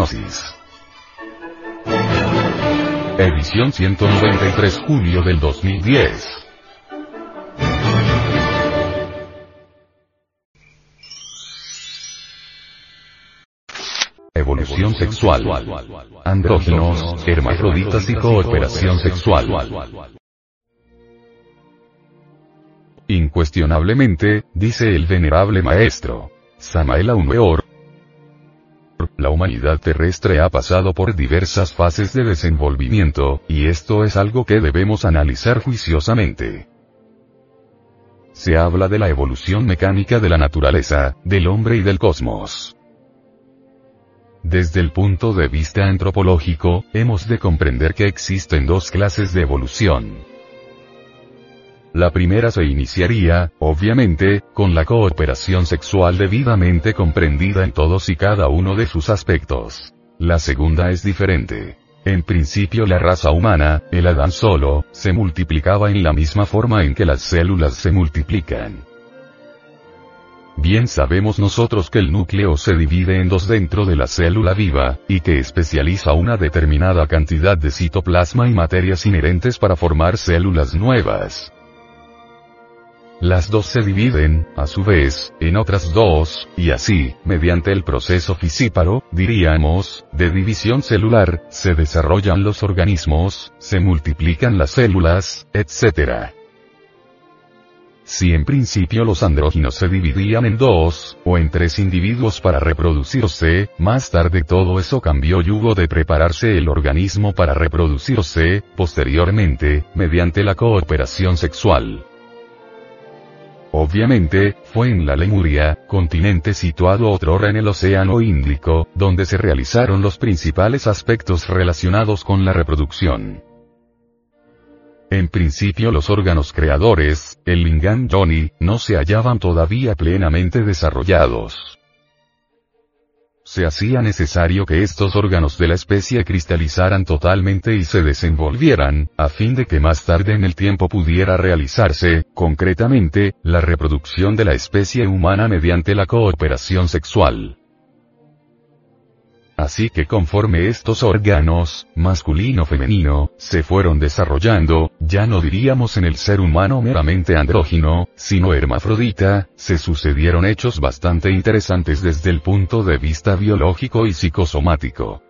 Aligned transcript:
Hipnosis. 0.00 0.54
Edición 3.18 3.70
193 3.70 4.80
julio 4.86 5.22
del 5.22 5.38
2010. 5.38 6.26
Evolución 14.34 14.94
sexual. 14.94 15.44
Andrógenos, 16.24 17.22
hermafroditas 17.26 18.08
y 18.08 18.14
cooperación 18.14 18.98
sexual. 19.00 19.48
Incuestionablemente, 23.08 24.44
dice 24.54 24.88
el 24.94 25.06
venerable 25.06 25.60
maestro. 25.62 26.30
Samael 26.56 27.10
Aumeor, 27.10 27.59
la 29.20 29.30
humanidad 29.30 29.78
terrestre 29.78 30.40
ha 30.40 30.48
pasado 30.48 30.92
por 30.94 31.14
diversas 31.14 31.72
fases 31.72 32.12
de 32.12 32.24
desenvolvimiento, 32.24 33.42
y 33.48 33.66
esto 33.66 34.04
es 34.04 34.16
algo 34.16 34.44
que 34.44 34.60
debemos 34.60 35.04
analizar 35.04 35.62
juiciosamente. 35.62 36.68
Se 38.32 38.56
habla 38.56 38.88
de 38.88 38.98
la 38.98 39.08
evolución 39.08 39.66
mecánica 39.66 40.18
de 40.20 40.28
la 40.28 40.38
naturaleza, 40.38 41.16
del 41.24 41.46
hombre 41.48 41.76
y 41.76 41.82
del 41.82 41.98
cosmos. 41.98 42.76
Desde 44.42 44.80
el 44.80 44.92
punto 44.92 45.34
de 45.34 45.48
vista 45.48 45.84
antropológico, 45.84 46.84
hemos 46.94 47.28
de 47.28 47.38
comprender 47.38 47.94
que 47.94 48.06
existen 48.06 48.66
dos 48.66 48.90
clases 48.90 49.34
de 49.34 49.42
evolución. 49.42 50.29
La 51.92 52.10
primera 52.10 52.52
se 52.52 52.64
iniciaría, 52.64 53.50
obviamente, 53.58 54.42
con 54.54 54.74
la 54.76 54.84
cooperación 54.84 55.66
sexual 55.66 56.18
debidamente 56.18 56.94
comprendida 56.94 57.64
en 57.64 57.72
todos 57.72 58.08
y 58.08 58.16
cada 58.16 58.46
uno 58.46 58.76
de 58.76 58.86
sus 58.86 59.10
aspectos. 59.10 59.92
La 60.18 60.38
segunda 60.38 60.90
es 60.90 61.02
diferente. 61.02 61.78
En 62.04 62.22
principio 62.22 62.86
la 62.86 62.98
raza 62.98 63.32
humana, 63.32 63.82
el 63.90 64.06
Adán 64.06 64.30
solo, 64.30 64.84
se 64.92 65.12
multiplicaba 65.12 65.90
en 65.90 66.02
la 66.02 66.12
misma 66.12 66.46
forma 66.46 66.84
en 66.84 66.94
que 66.94 67.04
las 67.04 67.22
células 67.22 67.74
se 67.74 67.90
multiplican. 67.90 68.84
Bien 70.56 70.86
sabemos 70.86 71.38
nosotros 71.38 71.90
que 71.90 71.98
el 71.98 72.12
núcleo 72.12 72.56
se 72.56 72.74
divide 72.74 73.20
en 73.20 73.28
dos 73.28 73.48
dentro 73.48 73.84
de 73.84 73.96
la 73.96 74.06
célula 74.06 74.54
viva, 74.54 74.98
y 75.08 75.20
que 75.20 75.38
especializa 75.38 76.12
una 76.12 76.36
determinada 76.36 77.06
cantidad 77.06 77.58
de 77.58 77.70
citoplasma 77.70 78.48
y 78.48 78.54
materias 78.54 79.06
inherentes 79.06 79.58
para 79.58 79.74
formar 79.74 80.18
células 80.18 80.74
nuevas. 80.74 81.52
Las 83.20 83.50
dos 83.50 83.66
se 83.66 83.82
dividen, 83.82 84.46
a 84.56 84.66
su 84.66 84.82
vez, 84.82 85.34
en 85.40 85.58
otras 85.58 85.92
dos, 85.92 86.48
y 86.56 86.70
así, 86.70 87.14
mediante 87.22 87.70
el 87.70 87.84
proceso 87.84 88.34
fisíparo, 88.34 89.04
diríamos, 89.12 90.06
de 90.10 90.30
división 90.30 90.82
celular, 90.82 91.42
se 91.50 91.74
desarrollan 91.74 92.42
los 92.42 92.62
organismos, 92.62 93.52
se 93.58 93.78
multiplican 93.78 94.56
las 94.56 94.70
células, 94.70 95.46
etc. 95.52 96.32
Si 98.04 98.32
en 98.32 98.46
principio 98.46 99.04
los 99.04 99.22
andróginos 99.22 99.74
se 99.74 99.88
dividían 99.88 100.46
en 100.46 100.56
dos, 100.56 101.18
o 101.26 101.36
en 101.36 101.50
tres 101.50 101.78
individuos 101.78 102.40
para 102.40 102.58
reproducirse, 102.58 103.68
más 103.76 104.10
tarde 104.10 104.44
todo 104.44 104.80
eso 104.80 105.02
cambió 105.02 105.42
y 105.42 105.50
hubo 105.50 105.74
de 105.74 105.88
prepararse 105.88 106.56
el 106.56 106.70
organismo 106.70 107.34
para 107.34 107.52
reproducirse, 107.52 108.62
posteriormente, 108.76 109.84
mediante 109.94 110.42
la 110.42 110.54
cooperación 110.54 111.36
sexual. 111.36 112.06
Obviamente, 113.72 114.56
fue 114.64 114.90
en 114.90 115.06
la 115.06 115.16
Lemuria, 115.16 115.78
continente 115.86 116.54
situado 116.54 117.10
otrora 117.10 117.50
en 117.50 117.56
el 117.56 117.68
Océano 117.68 118.20
Índico, 118.20 118.88
donde 118.94 119.26
se 119.26 119.36
realizaron 119.36 120.02
los 120.02 120.18
principales 120.18 120.86
aspectos 120.86 121.48
relacionados 121.48 122.24
con 122.24 122.44
la 122.44 122.52
reproducción. 122.52 123.42
En 125.10 125.28
principio 125.28 125.90
los 125.90 126.10
órganos 126.10 126.52
creadores, 126.52 127.40
el 127.44 127.64
lingam 127.64 128.08
yoni, 128.08 128.52
no 128.60 128.78
se 128.78 128.96
hallaban 128.96 129.38
todavía 129.38 129.94
plenamente 129.94 130.62
desarrollados 130.62 131.79
se 133.50 133.66
hacía 133.66 134.00
necesario 134.00 134.64
que 134.64 134.84
estos 134.84 135.16
órganos 135.16 135.58
de 135.58 135.66
la 135.66 135.74
especie 135.74 136.24
cristalizaran 136.24 137.04
totalmente 137.04 137.74
y 137.74 137.82
se 137.82 138.00
desenvolvieran, 138.00 139.08
a 139.16 139.28
fin 139.28 139.56
de 139.56 139.66
que 139.66 139.80
más 139.80 140.04
tarde 140.04 140.34
en 140.34 140.44
el 140.44 140.54
tiempo 140.54 140.88
pudiera 140.88 141.36
realizarse, 141.36 142.26
concretamente, 142.32 143.34
la 143.42 143.60
reproducción 143.60 144.36
de 144.36 144.44
la 144.44 144.52
especie 144.52 145.08
humana 145.08 145.48
mediante 145.48 145.96
la 145.96 146.06
cooperación 146.06 146.86
sexual. 146.86 147.59
Así 149.60 149.90
que 149.90 150.06
conforme 150.06 150.68
estos 150.68 151.02
órganos, 151.02 151.86
masculino-femenino, 151.94 153.32
se 153.36 153.62
fueron 153.62 153.98
desarrollando, 153.98 154.90
ya 155.00 155.26
no 155.26 155.42
diríamos 155.42 155.98
en 155.98 156.04
el 156.06 156.16
ser 156.16 156.40
humano 156.40 156.80
meramente 156.80 157.36
andrógino, 157.36 158.08
sino 158.14 158.54
hermafrodita, 158.54 159.48
se 159.56 159.76
sucedieron 159.76 160.46
hechos 160.46 160.80
bastante 160.80 161.30
interesantes 161.30 162.00
desde 162.00 162.30
el 162.30 162.40
punto 162.40 162.82
de 162.84 162.96
vista 162.96 163.36
biológico 163.36 164.06
y 164.06 164.14
psicosomático. 164.14 165.22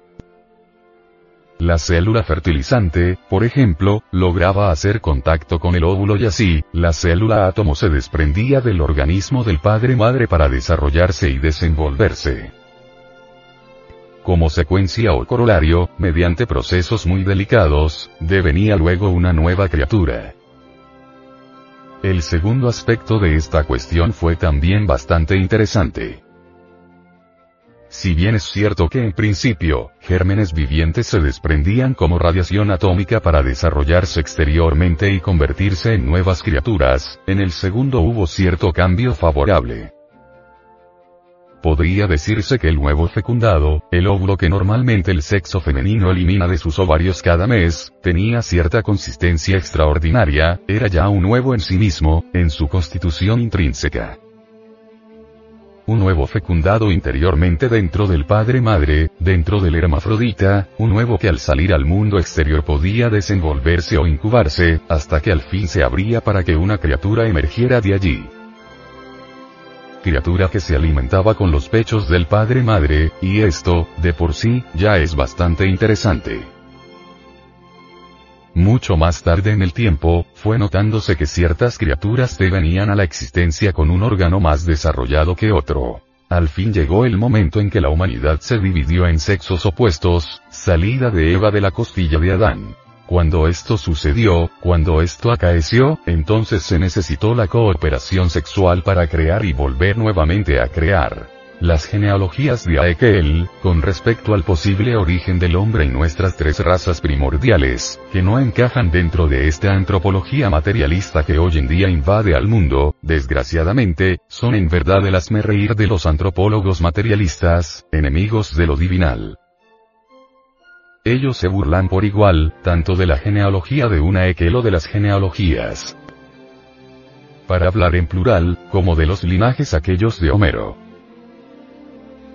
La 1.59 1.79
célula 1.79 2.23
fertilizante, 2.23 3.19
por 3.29 3.43
ejemplo, 3.43 4.05
lograba 4.13 4.71
hacer 4.71 5.01
contacto 5.01 5.59
con 5.59 5.75
el 5.75 5.83
óvulo 5.83 6.17
y 6.17 6.27
así, 6.27 6.63
la 6.73 6.93
célula 6.93 7.49
átomo 7.49 7.75
se 7.75 7.89
desprendía 7.89 8.61
del 8.61 8.81
organismo 8.81 9.43
del 9.43 9.59
padre-madre 9.59 10.29
para 10.29 10.49
desarrollarse 10.49 11.31
y 11.31 11.39
desenvolverse. 11.39 12.60
Como 14.23 14.51
secuencia 14.51 15.13
o 15.13 15.27
corolario, 15.27 15.89
mediante 15.99 16.47
procesos 16.47 17.07
muy 17.07 17.25
delicados, 17.25 18.11
devenía 18.21 18.77
luego 18.77 19.09
una 19.09 19.33
nueva 19.33 19.69
criatura. 19.69 20.35
El 22.03 22.23
segundo 22.23 22.69
aspecto 22.69 23.19
de 23.19 23.37
esta 23.37 23.65
cuestión 23.65 24.13
fue 24.13 24.37
también 24.37 24.87
bastante 24.87 25.37
interesante. 25.37 26.23
Si 27.89 28.15
bien 28.15 28.37
es 28.37 28.45
cierto 28.45 28.89
que 28.89 29.03
en 29.03 29.13
principio, 29.13 29.91
gérmenes 30.01 30.53
vivientes 30.53 31.09
se 31.09 31.19
desprendían 31.19 31.95
como 31.95 32.19
radiación 32.19 32.71
atómica 32.71 33.21
para 33.21 33.43
desarrollarse 33.43 34.21
exteriormente 34.21 35.13
y 35.13 35.21
convertirse 35.21 35.95
en 35.95 36.07
nuevas 36.07 36.43
criaturas, 36.43 37.19
en 37.27 37.41
el 37.41 37.51
segundo 37.51 38.01
hubo 38.01 38.27
cierto 38.27 38.73
cambio 38.73 39.15
favorable. 39.15 39.93
Podría 41.63 42.07
decirse 42.07 42.59
que 42.59 42.69
el 42.69 42.77
nuevo 42.77 43.07
fecundado, 43.09 43.83
el 43.91 44.07
óvulo 44.07 44.39
que 44.39 44.49
normalmente 44.49 45.11
el 45.11 45.21
sexo 45.21 45.61
femenino 45.61 46.11
elimina 46.11 46.49
de 46.49 46.57
sus 46.57 46.79
ovarios 46.79 47.21
cada 47.21 47.47
mes, 47.47 47.93
tenía 48.03 48.41
cierta 48.41 48.83
consistencia 48.83 49.59
extraordinaria, 49.59 50.59
era 50.67 50.87
ya 50.87 51.11
un 51.11 51.23
nuevo 51.23 51.53
en 51.53 51.61
sí 51.61 51.77
mismo, 51.77 52.25
en 52.33 52.49
su 52.49 52.67
constitución 52.67 53.41
intrínseca. 53.41 54.19
Un 55.85 55.99
nuevo 55.99 56.27
fecundado 56.27 56.91
interiormente 56.91 57.69
dentro 57.69 58.07
del 58.07 58.25
padre-madre, 58.25 59.11
dentro 59.19 59.61
del 59.61 59.75
hermafrodita, 59.75 60.69
un 60.79 60.89
nuevo 60.89 61.19
que 61.19 61.29
al 61.29 61.41
salir 61.41 61.75
al 61.75 61.85
mundo 61.85 62.19
exterior 62.19 62.65
podía 62.65 63.11
desenvolverse 63.11 63.99
o 63.99 64.07
incubarse, 64.07 64.81
hasta 64.89 65.21
que 65.21 65.31
al 65.31 65.41
fin 65.41 65.69
se 65.69 65.83
abría 65.83 66.23
para 66.23 66.43
que 66.43 66.57
una 66.57 66.79
criatura 66.79 67.29
emergiera 67.29 67.83
de 67.83 67.95
allí 67.95 68.40
criatura 70.03 70.49
que 70.49 70.61
se 70.61 70.75
alimentaba 70.75 71.35
con 71.35 71.51
los 71.51 71.69
pechos 71.69 72.09
del 72.09 72.27
padre-madre, 72.27 73.13
y 73.21 73.41
esto, 73.41 73.89
de 73.99 74.13
por 74.13 74.35
sí, 74.35 74.65
ya 74.75 74.99
es 74.99 75.15
bastante 75.15 75.67
interesante. 75.67 76.41
Mucho 78.55 78.97
más 78.97 79.23
tarde 79.23 79.53
en 79.53 79.63
el 79.63 79.73
tiempo, 79.73 80.27
fue 80.35 80.59
notándose 80.59 81.17
que 81.17 81.27
ciertas 81.27 81.79
criaturas 81.79 82.37
te 82.37 82.51
venían 82.51 82.91
a 82.91 82.97
la 82.97 83.05
existencia 83.05 83.73
con 83.73 83.91
un 83.91 84.03
órgano 84.03 84.41
más 84.41 84.67
desarrollado 84.67 85.37
que 85.37 85.53
otro. 85.53 86.01
Al 86.29 86.49
fin 86.49 86.73
llegó 86.73 87.05
el 87.05 87.17
momento 87.17 87.61
en 87.61 87.71
que 87.71 87.81
la 87.81 87.89
humanidad 87.89 88.41
se 88.41 88.59
dividió 88.59 89.07
en 89.07 89.19
sexos 89.19 89.67
opuestos, 89.67 90.43
salida 90.49 91.11
de 91.11 91.33
Eva 91.33 91.51
de 91.51 91.61
la 91.61 91.71
costilla 91.71 92.19
de 92.19 92.33
Adán. 92.33 92.77
Cuando 93.11 93.49
esto 93.49 93.77
sucedió, 93.77 94.53
cuando 94.61 95.03
esto 95.03 95.33
acaeció, 95.33 95.99
entonces 96.07 96.63
se 96.63 96.79
necesitó 96.79 97.35
la 97.35 97.49
cooperación 97.49 98.31
sexual 98.31 98.85
para 98.85 99.09
crear 99.09 99.45
y 99.45 99.53
volver 99.53 99.99
nuevamente 99.99 100.61
a 100.61 100.69
crear. 100.69 101.29
Las 101.59 101.87
genealogías 101.87 102.65
de 102.65 102.79
Aekel, 102.79 103.49
con 103.65 103.83
respecto 103.83 104.33
al 104.33 104.45
posible 104.45 104.95
origen 104.95 105.41
del 105.41 105.57
hombre 105.57 105.87
y 105.87 105.89
nuestras 105.89 106.37
tres 106.37 106.61
razas 106.61 107.01
primordiales, 107.01 107.99
que 108.13 108.23
no 108.23 108.39
encajan 108.39 108.93
dentro 108.93 109.27
de 109.27 109.49
esta 109.49 109.73
antropología 109.73 110.49
materialista 110.49 111.25
que 111.25 111.37
hoy 111.37 111.59
en 111.59 111.67
día 111.67 111.89
invade 111.89 112.37
al 112.37 112.47
mundo, 112.47 112.95
desgraciadamente, 113.03 114.19
son 114.29 114.55
en 114.55 114.69
verdad 114.69 115.05
el 115.05 115.43
reír 115.43 115.75
de 115.75 115.89
los 115.89 116.07
antropólogos 116.07 116.81
materialistas, 116.81 117.85
enemigos 117.91 118.55
de 118.55 118.67
lo 118.69 118.77
divinal. 118.77 119.37
Ellos 121.05 121.39
se 121.39 121.49
burlan 121.49 121.89
por 121.89 122.05
igual, 122.05 122.53
tanto 122.63 122.95
de 122.95 123.07
la 123.07 123.17
genealogía 123.17 123.89
de 123.89 124.01
una 124.01 124.27
Equelo 124.27 124.61
de 124.61 124.71
las 124.71 124.87
genealogías. 124.87 125.97
Para 127.47 127.69
hablar 127.69 127.95
en 127.97 128.07
plural, 128.07 128.59
como 128.71 128.95
de 128.97 129.07
los 129.07 129.25
linajes 129.25 129.73
aquellos 129.73 130.21
de 130.21 130.31
Homero. 130.31 130.77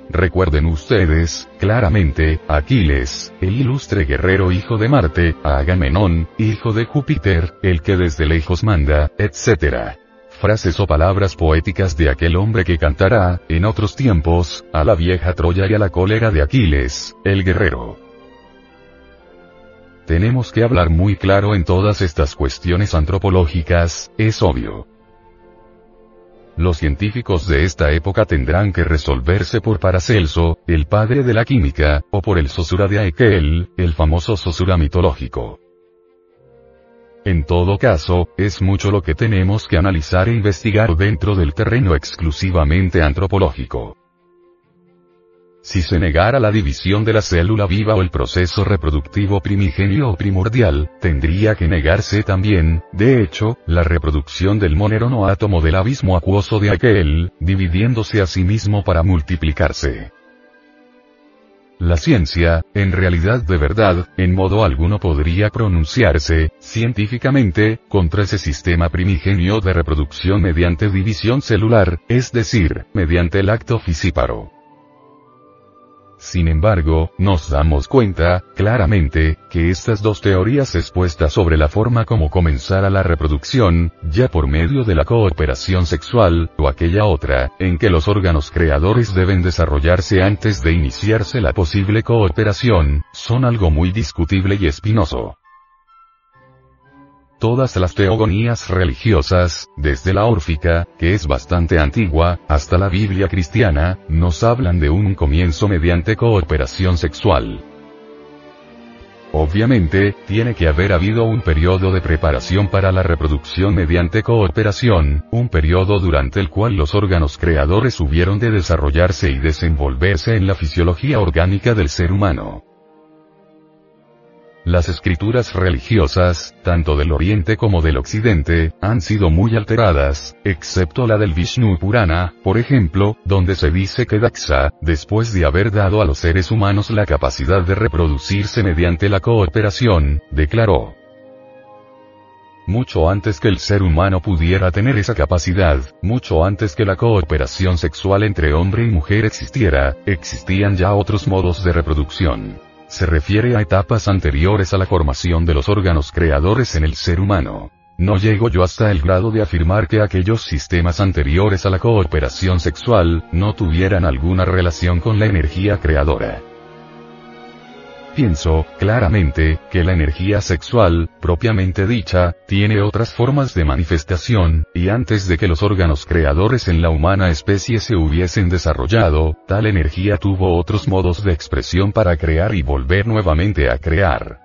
recuerden 0.10 0.66
ustedes, 0.66 1.48
claramente, 1.60 2.40
Aquiles, 2.48 3.32
el 3.40 3.56
ilustre 3.56 4.06
guerrero 4.06 4.52
hijo 4.52 4.78
de 4.78 4.90
Marte, 4.90 5.36
Agamenón, 5.44 6.28
hijo 6.40 6.74
de 6.74 6.86
Júpiter, 6.86 7.54
el 7.62 7.84
que 7.84 7.98
desde 7.98 8.26
lejos 8.26 8.64
manda, 8.64 9.12
etc 9.20 9.96
frases 10.36 10.78
o 10.82 10.86
palabras 10.86 11.34
poéticas 11.36 11.96
de 11.96 12.10
aquel 12.10 12.36
hombre 12.36 12.66
que 12.66 12.78
cantará, 12.78 13.42
en 13.48 13.64
otros 13.64 13.96
tiempos, 13.96 14.66
a 14.74 14.84
la 14.84 14.94
vieja 14.94 15.34
Troya 15.34 15.66
y 15.66 15.74
a 15.74 15.80
la 15.80 15.90
cólera 15.90 16.30
de 16.30 16.42
Aquiles, 16.42 17.16
el 17.24 17.46
guerrero. 17.46 18.05
Tenemos 20.06 20.52
que 20.52 20.64
hablar 20.64 20.92
muy 20.92 21.16
claro 21.16 21.56
en 21.56 21.64
todas 21.64 22.02
estas 22.02 22.36
cuestiones 22.36 22.94
antropológicas, 22.94 24.12
es 24.20 24.44
obvio. 24.44 24.86
Los 26.58 26.78
científicos 26.78 27.48
de 27.48 27.64
esta 27.64 27.92
época 27.92 28.26
tendrán 28.26 28.72
que 28.72 28.84
resolverse 28.84 29.62
por 29.62 29.80
Paracelso, 29.80 30.60
el 30.68 30.86
padre 30.86 31.24
de 31.24 31.34
la 31.34 31.44
química, 31.44 32.02
o 32.12 32.22
por 32.22 32.38
el 32.38 32.50
Sosura 32.50 32.88
de 32.88 33.00
Aekel, 33.00 33.70
el 33.78 33.94
famoso 33.94 34.38
Sosura 34.38 34.78
mitológico. 34.78 35.60
En 37.26 37.44
todo 37.44 37.80
caso, 37.80 38.30
es 38.38 38.62
mucho 38.62 38.92
lo 38.92 39.02
que 39.02 39.16
tenemos 39.16 39.68
que 39.68 39.78
analizar 39.78 40.30
e 40.30 40.36
investigar 40.36 40.96
dentro 40.96 41.36
del 41.36 41.56
terreno 41.56 41.96
exclusivamente 41.96 43.02
antropológico. 43.02 43.98
Si 45.66 45.82
se 45.82 45.98
negara 45.98 46.40
la 46.40 46.52
división 46.52 47.04
de 47.06 47.12
la 47.12 47.24
célula 47.24 47.66
viva 47.66 47.96
o 47.96 48.04
el 48.04 48.12
proceso 48.12 48.64
reproductivo 48.64 49.42
primigenio 49.42 50.12
o 50.12 50.16
primordial, 50.16 50.92
tendría 51.02 51.56
que 51.56 51.68
negarse 51.68 52.22
también, 52.22 52.84
de 52.92 53.24
hecho, 53.24 53.58
la 53.66 53.82
reproducción 53.82 54.60
del 54.60 54.76
monerono 54.76 55.26
átomo 55.26 55.62
del 55.62 55.74
abismo 55.74 56.16
acuoso 56.16 56.60
de 56.60 56.70
aquel, 56.70 57.32
dividiéndose 57.40 58.22
a 58.22 58.28
sí 58.28 58.44
mismo 58.44 58.84
para 58.84 59.02
multiplicarse. 59.02 60.12
La 61.80 61.98
ciencia, 61.98 62.62
en 62.76 62.92
realidad 62.92 63.42
de 63.42 63.58
verdad, 63.58 64.08
en 64.18 64.36
modo 64.36 64.64
alguno 64.64 65.00
podría 65.00 65.50
pronunciarse, 65.50 66.52
científicamente, 66.60 67.80
contra 67.90 68.22
ese 68.22 68.38
sistema 68.38 68.90
primigenio 68.90 69.62
de 69.62 69.74
reproducción 69.74 70.44
mediante 70.44 70.92
división 70.92 71.42
celular, 71.42 72.02
es 72.08 72.32
decir, 72.32 72.86
mediante 72.94 73.40
el 73.40 73.50
acto 73.50 73.80
fisíparo. 73.80 74.55
Sin 76.26 76.48
embargo, 76.48 77.12
nos 77.20 77.52
damos 77.52 77.88
cuenta, 77.88 78.44
claramente, 78.56 79.38
que 79.48 79.70
estas 79.70 80.02
dos 80.02 80.22
teorías 80.22 80.74
expuestas 80.74 81.32
sobre 81.32 81.56
la 81.56 81.68
forma 81.68 82.04
como 82.04 82.32
comenzara 82.32 82.90
la 82.90 83.04
reproducción, 83.04 83.94
ya 84.10 84.28
por 84.28 84.48
medio 84.48 84.84
de 84.84 84.96
la 84.96 85.06
cooperación 85.06 85.86
sexual, 85.86 86.50
o 86.58 86.68
aquella 86.68 87.06
otra, 87.06 87.52
en 87.60 87.78
que 87.78 87.92
los 87.92 88.08
órganos 88.08 88.50
creadores 88.50 89.14
deben 89.14 89.44
desarrollarse 89.44 90.24
antes 90.24 90.64
de 90.64 90.72
iniciarse 90.72 91.42
la 91.42 91.54
posible 91.54 92.02
cooperación, 92.02 93.04
son 93.14 93.46
algo 93.46 93.70
muy 93.70 93.92
discutible 93.92 94.58
y 94.60 94.66
espinoso. 94.66 95.38
Todas 97.40 97.76
las 97.76 97.94
teogonías 97.94 98.70
religiosas, 98.70 99.70
desde 99.76 100.14
la 100.14 100.26
órfica, 100.26 100.88
que 100.98 101.14
es 101.14 101.28
bastante 101.28 101.80
antigua, 101.80 102.40
hasta 102.48 102.78
la 102.78 102.88
Biblia 102.88 103.28
cristiana, 103.28 104.00
nos 104.08 104.42
hablan 104.44 104.80
de 104.80 104.90
un 104.90 105.16
comienzo 105.16 105.68
mediante 105.68 106.16
cooperación 106.16 106.98
sexual. 106.98 107.62
Obviamente, 109.34 110.16
tiene 110.28 110.56
que 110.56 110.70
haber 110.70 110.94
habido 110.94 111.26
un 111.26 111.42
periodo 111.42 111.92
de 111.92 112.00
preparación 112.00 112.70
para 112.70 112.94
la 112.94 113.04
reproducción 113.04 113.76
mediante 113.76 114.24
cooperación, 114.24 115.26
un 115.30 115.50
periodo 115.50 116.00
durante 116.00 116.40
el 116.40 116.50
cual 116.50 116.76
los 116.76 116.96
órganos 116.96 117.38
creadores 117.38 118.00
hubieron 118.00 118.40
de 118.40 118.50
desarrollarse 118.50 119.30
y 119.30 119.40
desenvolverse 119.40 120.38
en 120.38 120.48
la 120.48 120.56
fisiología 120.56 121.20
orgánica 121.20 121.74
del 121.74 121.90
ser 121.90 122.14
humano. 122.14 122.64
Las 124.66 124.90
escrituras 124.90 125.54
religiosas, 125.54 126.56
tanto 126.64 126.98
del 126.98 127.12
Oriente 127.12 127.56
como 127.56 127.84
del 127.84 127.98
Occidente, 127.98 128.74
han 128.82 129.00
sido 129.00 129.30
muy 129.30 129.56
alteradas, 129.56 130.36
excepto 130.44 131.06
la 131.06 131.20
del 131.20 131.34
Vishnu 131.34 131.78
Purana, 131.78 132.34
por 132.44 132.58
ejemplo, 132.58 133.16
donde 133.26 133.54
se 133.54 133.70
dice 133.70 134.08
que 134.08 134.18
Daxa, 134.18 134.72
después 134.82 135.34
de 135.34 135.46
haber 135.46 135.70
dado 135.70 136.02
a 136.02 136.06
los 136.06 136.18
seres 136.18 136.50
humanos 136.50 136.90
la 136.90 137.06
capacidad 137.06 137.64
de 137.64 137.76
reproducirse 137.76 138.64
mediante 138.64 139.08
la 139.08 139.20
cooperación, 139.20 140.24
declaró, 140.32 140.96
mucho 142.66 143.08
antes 143.08 143.40
que 143.40 143.50
el 143.50 143.60
ser 143.60 143.84
humano 143.84 144.20
pudiera 144.20 144.72
tener 144.72 144.98
esa 144.98 145.14
capacidad, 145.14 145.78
mucho 146.02 146.44
antes 146.44 146.76
que 146.76 146.86
la 146.86 146.96
cooperación 146.96 147.78
sexual 147.78 148.24
entre 148.24 148.56
hombre 148.56 148.86
y 148.86 148.90
mujer 148.90 149.26
existiera, 149.26 149.96
existían 150.08 150.76
ya 150.76 150.96
otros 150.96 151.28
modos 151.28 151.64
de 151.64 151.72
reproducción 151.72 152.65
se 152.96 153.06
refiere 153.06 153.58
a 153.58 153.62
etapas 153.62 154.08
anteriores 154.08 154.74
a 154.74 154.78
la 154.78 154.86
formación 154.86 155.44
de 155.46 155.54
los 155.54 155.68
órganos 155.68 156.14
creadores 156.14 156.76
en 156.76 156.86
el 156.86 156.96
ser 156.96 157.20
humano. 157.20 157.70
No 157.98 158.16
llego 158.16 158.48
yo 158.48 158.64
hasta 158.64 158.90
el 158.90 159.02
grado 159.02 159.32
de 159.32 159.42
afirmar 159.42 159.90
que 159.90 160.02
aquellos 160.02 160.44
sistemas 160.44 161.02
anteriores 161.02 161.66
a 161.66 161.70
la 161.70 161.80
cooperación 161.80 162.62
sexual, 162.62 163.28
no 163.34 163.54
tuvieran 163.54 164.06
alguna 164.06 164.46
relación 164.46 165.02
con 165.02 165.20
la 165.20 165.26
energía 165.26 165.78
creadora. 165.82 166.42
Pienso, 168.16 168.66
claramente, 168.80 169.60
que 169.70 169.84
la 169.84 169.92
energía 169.92 170.40
sexual, 170.40 171.10
propiamente 171.20 171.86
dicha, 171.86 172.34
tiene 172.48 172.82
otras 172.82 173.14
formas 173.14 173.54
de 173.54 173.66
manifestación, 173.66 174.64
y 174.74 174.88
antes 174.88 175.28
de 175.28 175.38
que 175.38 175.50
los 175.50 175.62
órganos 175.62 176.06
creadores 176.06 176.70
en 176.70 176.82
la 176.82 176.90
humana 176.90 177.30
especie 177.30 177.80
se 177.80 177.98
hubiesen 177.98 178.48
desarrollado, 178.48 179.36
tal 179.48 179.66
energía 179.66 180.16
tuvo 180.16 180.58
otros 180.58 180.88
modos 180.88 181.26
de 181.26 181.34
expresión 181.34 181.92
para 181.92 182.16
crear 182.16 182.56
y 182.56 182.62
volver 182.62 183.06
nuevamente 183.06 183.70
a 183.70 183.80
crear. 183.80 184.45